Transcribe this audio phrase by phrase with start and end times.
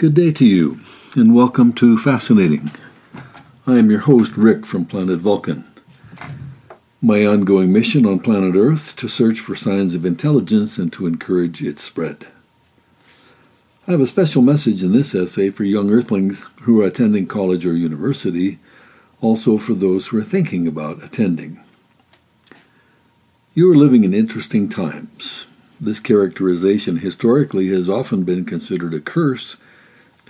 [0.00, 0.80] Good day to you,
[1.14, 2.70] and welcome to Fascinating.
[3.66, 5.70] I am your host, Rick from Planet Vulcan.
[7.02, 11.62] My ongoing mission on planet Earth to search for signs of intelligence and to encourage
[11.62, 12.28] its spread.
[13.86, 17.66] I have a special message in this essay for young Earthlings who are attending college
[17.66, 18.58] or university,
[19.20, 21.62] also for those who are thinking about attending.
[23.52, 25.44] You are living in interesting times.
[25.78, 29.58] This characterization historically has often been considered a curse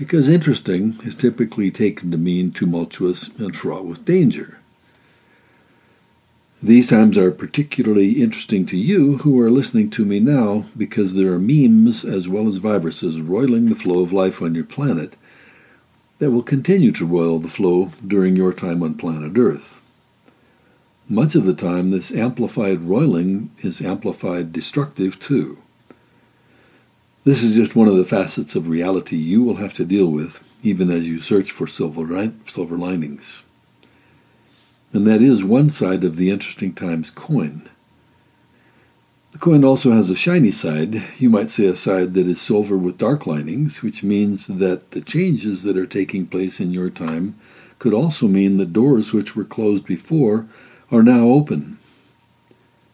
[0.01, 4.59] because interesting is typically taken to mean tumultuous and fraught with danger.
[6.63, 11.31] These times are particularly interesting to you who are listening to me now because there
[11.35, 15.17] are memes as well as viruses roiling the flow of life on your planet
[16.19, 19.83] that will continue to roil the flow during your time on planet Earth.
[21.11, 25.59] Much of the time, this amplified roiling is amplified destructive too.
[27.23, 30.43] This is just one of the facets of reality you will have to deal with,
[30.63, 33.43] even as you search for silver, silver linings.
[34.95, 37.69] And that is one side of the interesting times coin.
[39.33, 42.79] The coin also has a shiny side, you might say a side that is silver
[42.79, 47.37] with dark linings, which means that the changes that are taking place in your time
[47.79, 50.47] could also mean that doors which were closed before
[50.91, 51.79] are now open.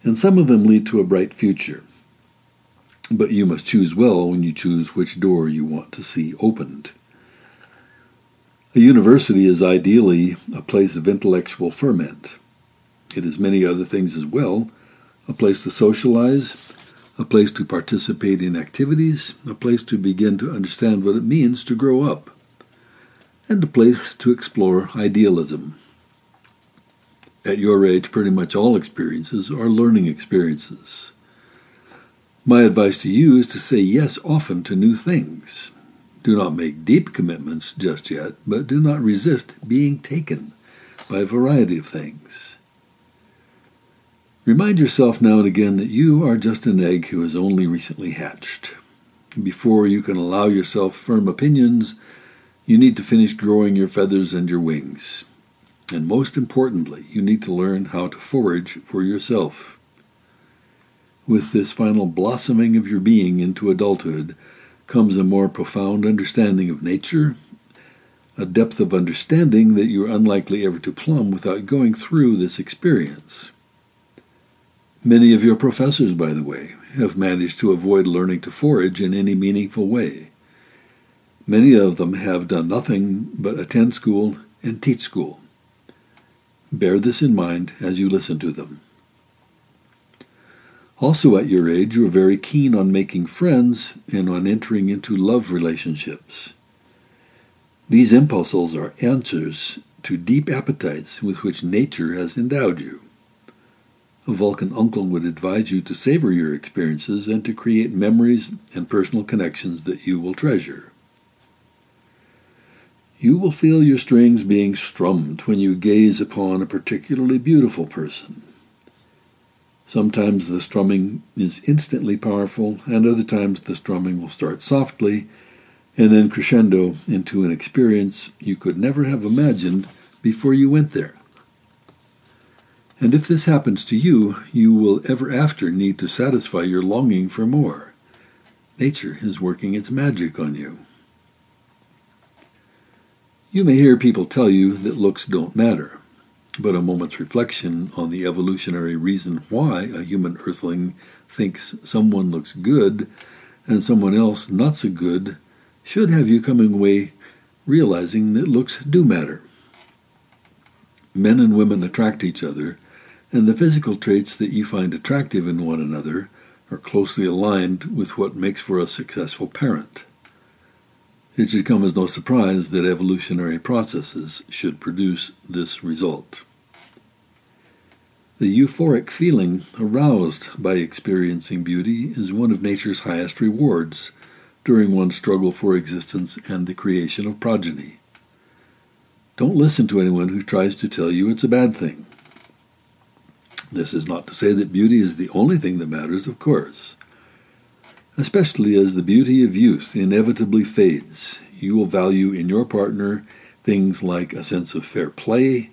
[0.03, 1.85] And some of them lead to a bright future.
[3.11, 6.93] But you must choose well when you choose which door you want to see opened.
[8.75, 12.37] A university is ideally a place of intellectual ferment.
[13.17, 14.71] It is many other things as well
[15.29, 16.73] a place to socialize,
[17.19, 21.65] a place to participate in activities, a place to begin to understand what it means
[21.65, 22.31] to grow up,
[23.49, 25.79] and a place to explore idealism.
[27.45, 31.13] At your age, pretty much all experiences are learning experiences.
[32.49, 35.73] My advice to you is to say yes often to new things.
[36.23, 40.53] Do not make deep commitments just yet, but do not resist being taken
[41.11, 42.55] by a variety of things.
[44.45, 48.13] Remind yourself now and again that you are just an egg who has only recently
[48.13, 48.77] hatched.
[49.43, 51.97] Before you can allow yourself firm opinions,
[52.65, 55.25] you need to finish growing your feathers and your wings.
[55.93, 59.76] And most importantly, you need to learn how to forage for yourself
[61.27, 64.37] with this final blossoming of your being into adulthood
[64.87, 67.35] comes a more profound understanding of nature,
[68.39, 73.51] a depth of understanding that you're unlikely ever to plumb without going through this experience.
[75.03, 79.15] Many of your professors, by the way, have managed to avoid learning to forage in
[79.15, 80.31] any meaningful way.
[81.47, 85.41] Many of them have done nothing but attend school and teach school.
[86.73, 88.81] Bear this in mind as you listen to them.
[90.99, 95.15] Also, at your age, you are very keen on making friends and on entering into
[95.15, 96.55] love relationships.
[97.89, 103.03] These impulses are answers to deep appetites with which nature has endowed you.
[104.27, 108.89] A Vulcan uncle would advise you to savor your experiences and to create memories and
[108.89, 110.93] personal connections that you will treasure.
[113.19, 118.43] You will feel your strings being strummed when you gaze upon a particularly beautiful person.
[119.87, 125.29] Sometimes the strumming is instantly powerful, and other times the strumming will start softly
[125.97, 129.89] and then crescendo into an experience you could never have imagined
[130.23, 131.15] before you went there.
[133.01, 137.29] And if this happens to you, you will ever after need to satisfy your longing
[137.29, 137.93] for more.
[138.79, 140.79] Nature is working its magic on you.
[143.53, 146.01] You may hear people tell you that looks don't matter.
[146.59, 150.95] But a moment's reflection on the evolutionary reason why a human earthling
[151.29, 153.11] thinks someone looks good
[153.67, 155.37] and someone else not so good
[155.83, 157.13] should have you coming away
[157.67, 159.43] realizing that looks do matter.
[161.15, 162.79] Men and women attract each other,
[163.33, 166.31] and the physical traits that you find attractive in one another
[166.71, 170.05] are closely aligned with what makes for a successful parent.
[171.37, 176.45] It should come as no surprise that evolutionary processes should produce this result.
[178.39, 184.13] The euphoric feeling aroused by experiencing beauty is one of nature's highest rewards
[184.65, 187.99] during one's struggle for existence and the creation of progeny.
[189.37, 192.07] Don't listen to anyone who tries to tell you it's a bad thing.
[193.71, 196.97] This is not to say that beauty is the only thing that matters, of course
[198.17, 201.41] especially as the beauty of youth inevitably fades.
[201.59, 203.27] You will value in your partner
[203.65, 205.71] things like a sense of fair play,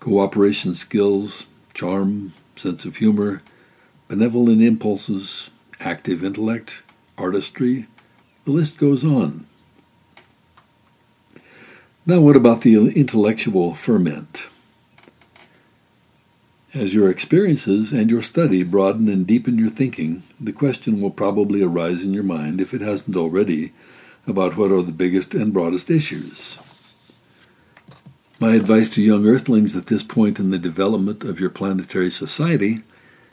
[0.00, 3.42] cooperation skills, charm, sense of humor,
[4.08, 5.50] benevolent impulses,
[5.80, 6.82] active intellect,
[7.18, 7.86] artistry.
[8.44, 9.46] The list goes on.
[12.06, 14.46] Now, what about the intellectual ferment?
[16.76, 21.62] As your experiences and your study broaden and deepen your thinking, the question will probably
[21.62, 23.72] arise in your mind, if it hasn't already,
[24.26, 26.58] about what are the biggest and broadest issues.
[28.38, 32.82] My advice to young earthlings at this point in the development of your planetary society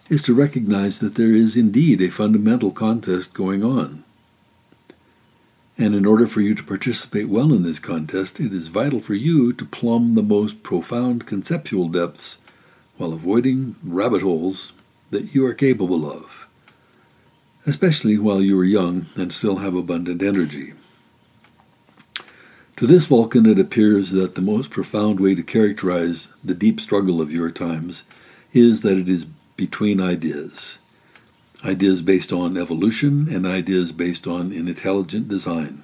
[0.08, 4.06] is to recognize that there is indeed a fundamental contest going on.
[5.78, 9.16] And in order for you to participate well in this contest, it is vital for
[9.16, 12.38] you to plumb the most profound conceptual depths
[12.98, 14.74] while avoiding rabbit holes
[15.10, 16.48] that you are capable of,
[17.66, 20.74] especially while you are young and still have abundant energy.
[22.78, 27.22] To this Vulcan, it appears that the most profound way to characterize the deep struggle
[27.22, 28.04] of your times
[28.52, 29.26] is that it is
[29.56, 30.80] between ideas.
[31.64, 35.83] Ideas based on evolution and ideas based on intelligent design.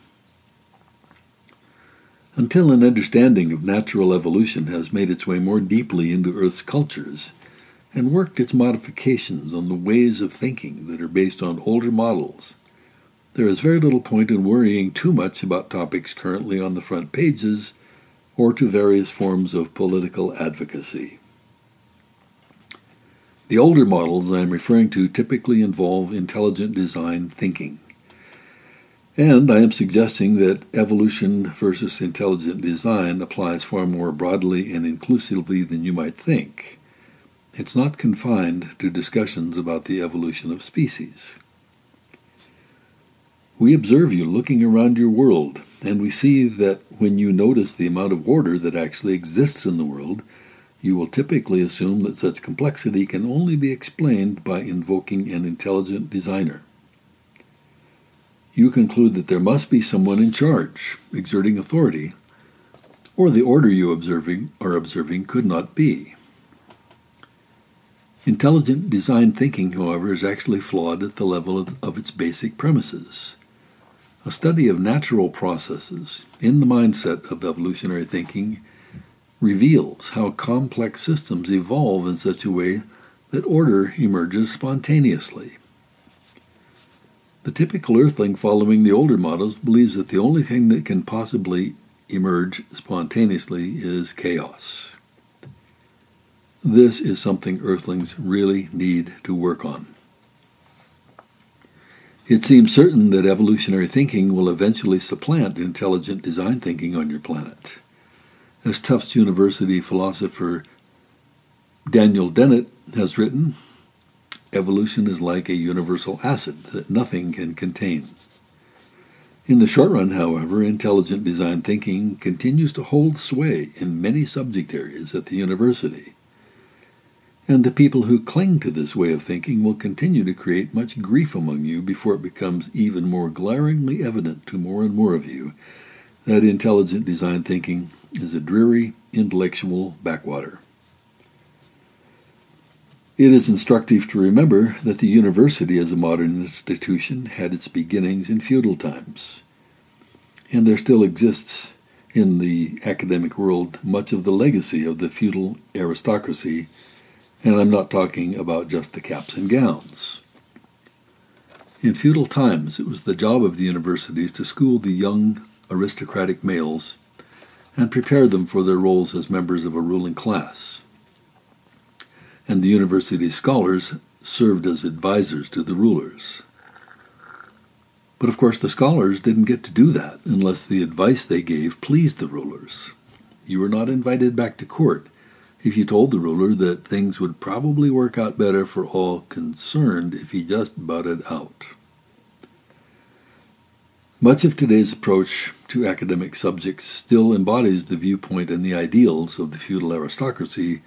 [2.35, 7.31] Until an understanding of natural evolution has made its way more deeply into Earth's cultures
[7.93, 12.53] and worked its modifications on the ways of thinking that are based on older models,
[13.33, 17.11] there is very little point in worrying too much about topics currently on the front
[17.11, 17.73] pages
[18.37, 21.19] or to various forms of political advocacy.
[23.49, 27.79] The older models I am referring to typically involve intelligent design thinking.
[29.19, 35.61] And I am suggesting that evolution versus intelligent design applies far more broadly and inclusively
[35.61, 36.79] than you might think.
[37.53, 41.37] It's not confined to discussions about the evolution of species.
[43.57, 47.87] We observe you looking around your world, and we see that when you notice the
[47.87, 50.21] amount of order that actually exists in the world,
[50.81, 56.09] you will typically assume that such complexity can only be explained by invoking an intelligent
[56.09, 56.61] designer
[58.59, 62.11] you conclude that there must be someone in charge, exerting authority,
[63.15, 66.15] or the order you observing are observing could not be.
[68.25, 73.37] Intelligent design thinking, however, is actually flawed at the level of, of its basic premises.
[74.25, 78.59] A study of natural processes in the mindset of evolutionary thinking
[79.39, 82.81] reveals how complex systems evolve in such a way
[83.29, 85.58] that order emerges spontaneously.
[87.43, 91.75] The typical earthling following the older models believes that the only thing that can possibly
[92.09, 94.95] emerge spontaneously is chaos.
[96.63, 99.95] This is something earthlings really need to work on.
[102.27, 107.77] It seems certain that evolutionary thinking will eventually supplant intelligent design thinking on your planet.
[108.65, 110.63] As Tufts University philosopher
[111.89, 113.55] Daniel Dennett has written,
[114.51, 118.09] Evolution is like a universal acid that nothing can contain.
[119.45, 124.73] In the short run, however, intelligent design thinking continues to hold sway in many subject
[124.73, 126.13] areas at the university.
[127.47, 131.01] And the people who cling to this way of thinking will continue to create much
[131.01, 135.25] grief among you before it becomes even more glaringly evident to more and more of
[135.25, 135.53] you
[136.25, 140.59] that intelligent design thinking is a dreary intellectual backwater.
[143.19, 148.29] It is instructive to remember that the university as a modern institution had its beginnings
[148.29, 149.43] in feudal times,
[150.53, 151.73] and there still exists
[152.13, 156.69] in the academic world much of the legacy of the feudal aristocracy,
[157.43, 160.21] and I'm not talking about just the caps and gowns.
[161.81, 166.41] In feudal times, it was the job of the universities to school the young aristocratic
[166.41, 166.95] males
[167.75, 170.83] and prepare them for their roles as members of a ruling class
[172.49, 176.41] and the university scholars served as advisors to the rulers.
[178.17, 181.79] But of course, the scholars didn't get to do that unless the advice they gave
[181.79, 182.93] pleased the rulers.
[183.45, 185.07] You were not invited back to court
[185.61, 190.13] if you told the ruler that things would probably work out better for all concerned
[190.15, 191.67] if he just butted out.
[194.19, 199.51] Much of today's approach to academic subjects still embodies the viewpoint and the ideals of
[199.51, 200.81] the feudal aristocracy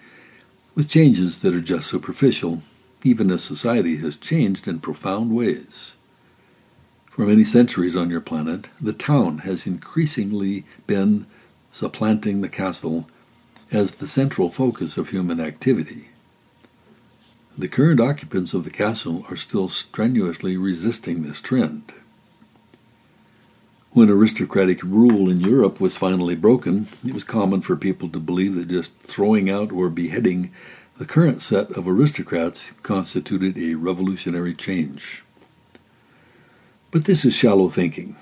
[0.75, 2.63] with changes that are just superficial,
[3.05, 5.95] even as society has changed in profound ways.
[7.11, 11.27] For many centuries on your planet, the town has increasingly been
[11.73, 13.09] supplanting the castle
[13.71, 16.09] as the central focus of human activity.
[17.57, 21.93] The current occupants of the castle are still strenuously resisting this trend.
[23.95, 28.55] When aristocratic rule in Europe was finally broken, it was common for people to believe
[28.55, 30.51] that just throwing out or beheading
[30.97, 35.23] the current set of aristocrats constituted a revolutionary change.
[36.91, 38.17] But this is shallow thinking.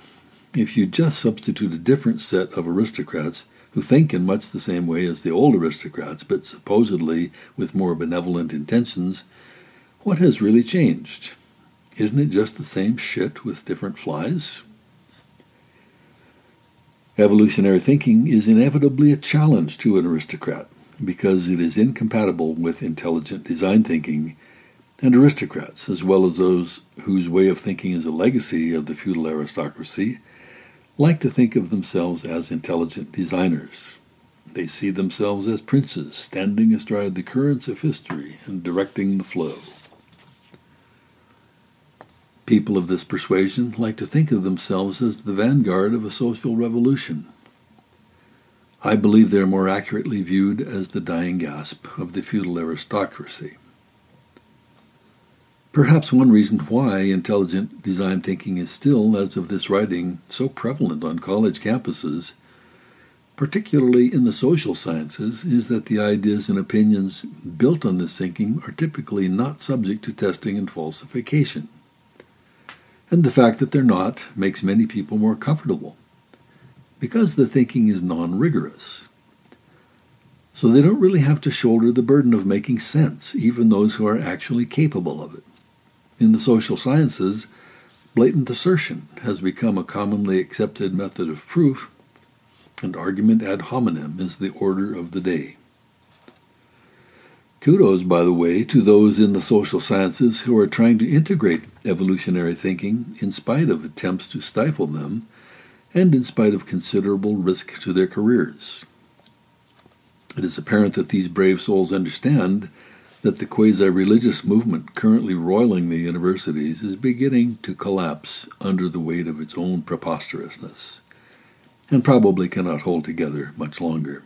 [0.56, 4.88] If you just substitute a different set of aristocrats who think in much the same
[4.88, 9.22] way as the old aristocrats, but supposedly with more benevolent intentions,
[10.00, 11.34] what has really changed?
[11.96, 14.64] Isn't it just the same shit with different flies?
[17.20, 20.66] Evolutionary thinking is inevitably a challenge to an aristocrat
[21.04, 24.38] because it is incompatible with intelligent design thinking,
[25.02, 28.94] and aristocrats, as well as those whose way of thinking is a legacy of the
[28.94, 30.18] feudal aristocracy,
[30.96, 33.98] like to think of themselves as intelligent designers.
[34.50, 39.56] They see themselves as princes standing astride the currents of history and directing the flow.
[42.50, 46.56] People of this persuasion like to think of themselves as the vanguard of a social
[46.56, 47.26] revolution.
[48.82, 53.56] I believe they are more accurately viewed as the dying gasp of the feudal aristocracy.
[55.70, 61.04] Perhaps one reason why intelligent design thinking is still, as of this writing, so prevalent
[61.04, 62.32] on college campuses,
[63.36, 68.60] particularly in the social sciences, is that the ideas and opinions built on this thinking
[68.66, 71.68] are typically not subject to testing and falsification.
[73.10, 75.96] And the fact that they're not makes many people more comfortable,
[77.00, 79.08] because the thinking is non rigorous.
[80.54, 84.06] So they don't really have to shoulder the burden of making sense, even those who
[84.06, 85.42] are actually capable of it.
[86.20, 87.46] In the social sciences,
[88.14, 91.90] blatant assertion has become a commonly accepted method of proof,
[92.82, 95.56] and argument ad hominem is the order of the day.
[97.60, 101.64] Kudos, by the way, to those in the social sciences who are trying to integrate
[101.84, 105.26] evolutionary thinking in spite of attempts to stifle them
[105.92, 108.86] and in spite of considerable risk to their careers.
[110.38, 112.70] It is apparent that these brave souls understand
[113.20, 119.00] that the quasi religious movement currently roiling the universities is beginning to collapse under the
[119.00, 121.00] weight of its own preposterousness,
[121.90, 124.22] and probably cannot hold together much longer.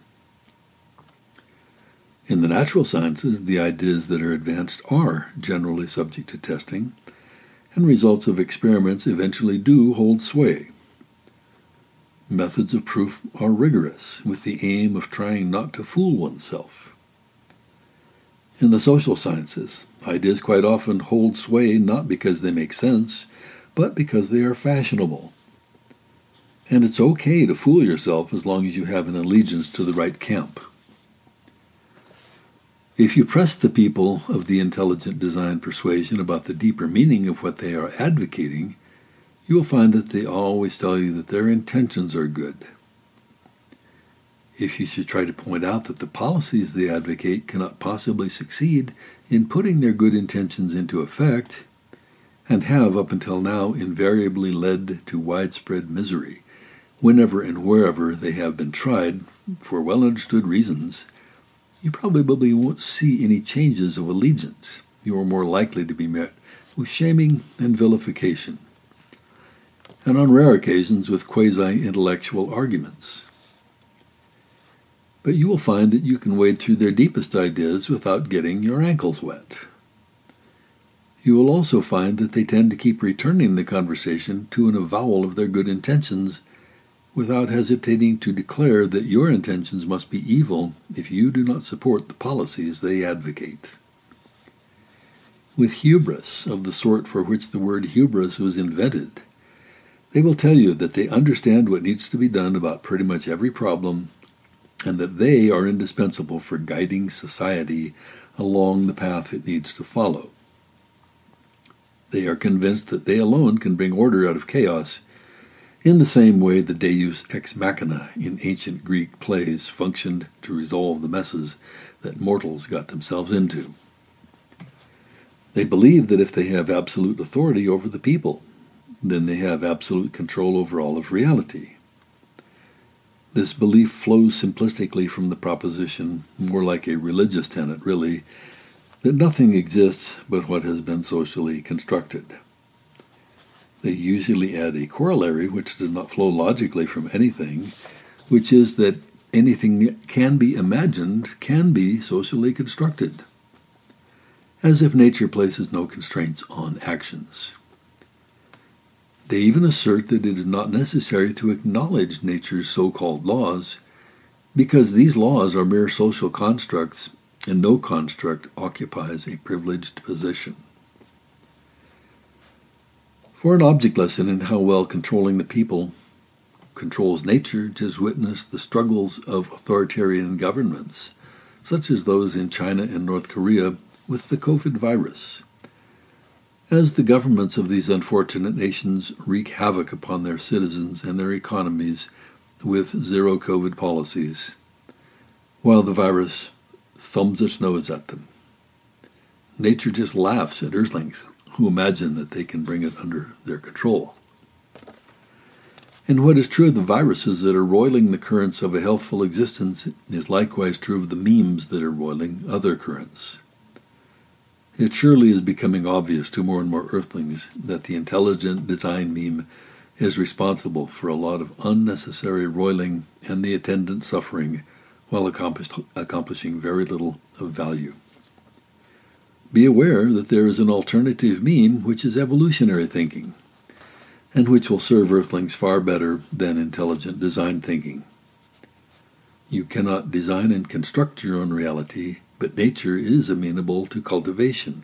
[2.27, 6.95] In the natural sciences, the ideas that are advanced are generally subject to testing,
[7.75, 10.71] and results of experiments eventually do hold sway.
[12.31, 16.97] Methods of proof are rigorous, with the aim of trying not to fool oneself.
[18.59, 23.27] In the social sciences, ideas quite often hold sway not because they make sense,
[23.75, 25.35] but because they are fashionable.
[26.71, 29.93] And it's okay to fool yourself as long as you have an allegiance to the
[29.93, 30.61] right camp.
[32.97, 37.43] If you press the people of the intelligent design persuasion about the deeper meaning of
[37.43, 38.77] what they are advocating,
[39.47, 42.55] you will find that they always tell you that their intentions are good.
[44.61, 48.95] If you should try to point out that the policies they advocate cannot possibly succeed
[49.29, 51.67] in putting their good intentions into effect,
[52.49, 56.45] and have up until now invariably led to widespread misery,
[57.01, 59.23] whenever and wherever they have been tried
[59.59, 61.09] for well understood reasons,
[61.85, 64.83] you probably won't see any changes of allegiance.
[65.05, 66.33] You are more likely to be met
[66.75, 68.59] with shaming and vilification,
[70.05, 73.27] and on rare occasions with quasi intellectual arguments
[75.25, 78.83] but you will find that you can wade through their deepest ideas without getting your
[78.83, 79.59] ankles wet.
[81.23, 85.25] You will also find that they tend to keep returning the conversation to an avowal
[85.25, 86.43] of their good intentions
[87.15, 92.09] without hesitating to declare that your intentions must be evil if you do not support
[92.09, 93.77] the policies they advocate.
[95.57, 99.23] With hubris, of the sort for which the word hubris was invented,
[100.13, 103.29] they will tell you that they understand what needs to be done about pretty much
[103.29, 104.11] every problem
[104.85, 107.95] and that they are indispensable for guiding society
[108.39, 110.31] along the path it needs to follow.
[112.11, 115.01] They are convinced that they alone can bring order out of chaos,
[115.85, 121.03] in the same way the deus ex machina in ancient Greek plays functioned to resolve
[121.03, 121.57] the messes
[122.01, 123.75] that mortals got themselves into.
[125.53, 128.43] They believe that if they have absolute authority over the people,
[129.03, 131.77] then they have absolute control over all of reality.
[133.35, 138.25] This belief flows simplistically from the proposition, more like a religious tenet, really,
[139.03, 142.39] that nothing exists but what has been socially constructed.
[143.85, 147.71] They usually add a corollary which does not flow logically from anything,
[148.31, 148.97] which is that
[149.31, 153.25] anything that can be imagined can be socially constructed,
[154.63, 157.59] as if nature places no constraints on actions.
[159.29, 163.81] They even assert that it is not necessary to acknowledge nature's so called laws,
[164.57, 167.11] because these laws are mere social constructs,
[167.47, 170.57] and no construct occupies a privileged position.
[173.45, 175.93] For an object lesson in how well controlling the people
[176.75, 181.13] controls nature just witness the struggles of authoritarian governments,
[181.63, 183.77] such as those in China and North Korea
[184.09, 185.43] with the COVID virus.
[186.71, 192.09] As the governments of these unfortunate nations wreak havoc upon their citizens and their economies
[192.63, 194.55] with zero COVID policies,
[195.61, 196.49] while the virus
[196.97, 198.27] thumbs its nose at them.
[199.59, 201.23] Nature just laughs at Earthlings
[201.55, 204.15] who imagine that they can bring it under their control.
[206.07, 209.23] And what is true of the viruses that are roiling the currents of a healthful
[209.23, 213.39] existence is likewise true of the memes that are roiling other currents.
[214.77, 219.47] It surely is becoming obvious to more and more Earthlings that the intelligent design meme
[219.99, 224.65] is responsible for a lot of unnecessary roiling and the attendant suffering
[225.09, 227.95] while accomplishing very little of value.
[229.55, 233.35] Be aware that there is an alternative meme which is evolutionary thinking,
[234.35, 238.03] and which will serve Earthlings far better than intelligent design thinking.
[239.49, 244.83] You cannot design and construct your own reality, but nature is amenable to cultivation.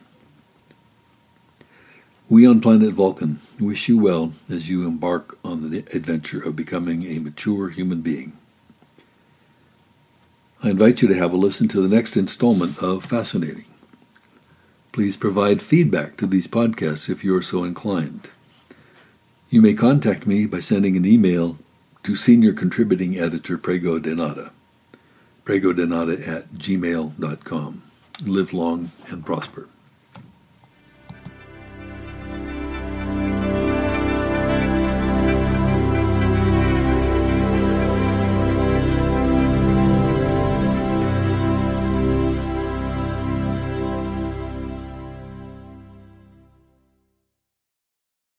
[2.29, 7.03] We on planet Vulcan wish you well as you embark on the adventure of becoming
[7.03, 8.37] a mature human being.
[10.63, 13.65] I invite you to have a listen to the next installment of Fascinating.
[14.91, 18.29] Please provide feedback to these podcasts if you are so inclined.
[19.49, 21.57] You may contact me by sending an email
[22.03, 24.51] to Senior Contributing Editor Prego Denada,
[25.45, 27.83] pregodenada at gmail.com.
[28.25, 29.69] Live long and prosper.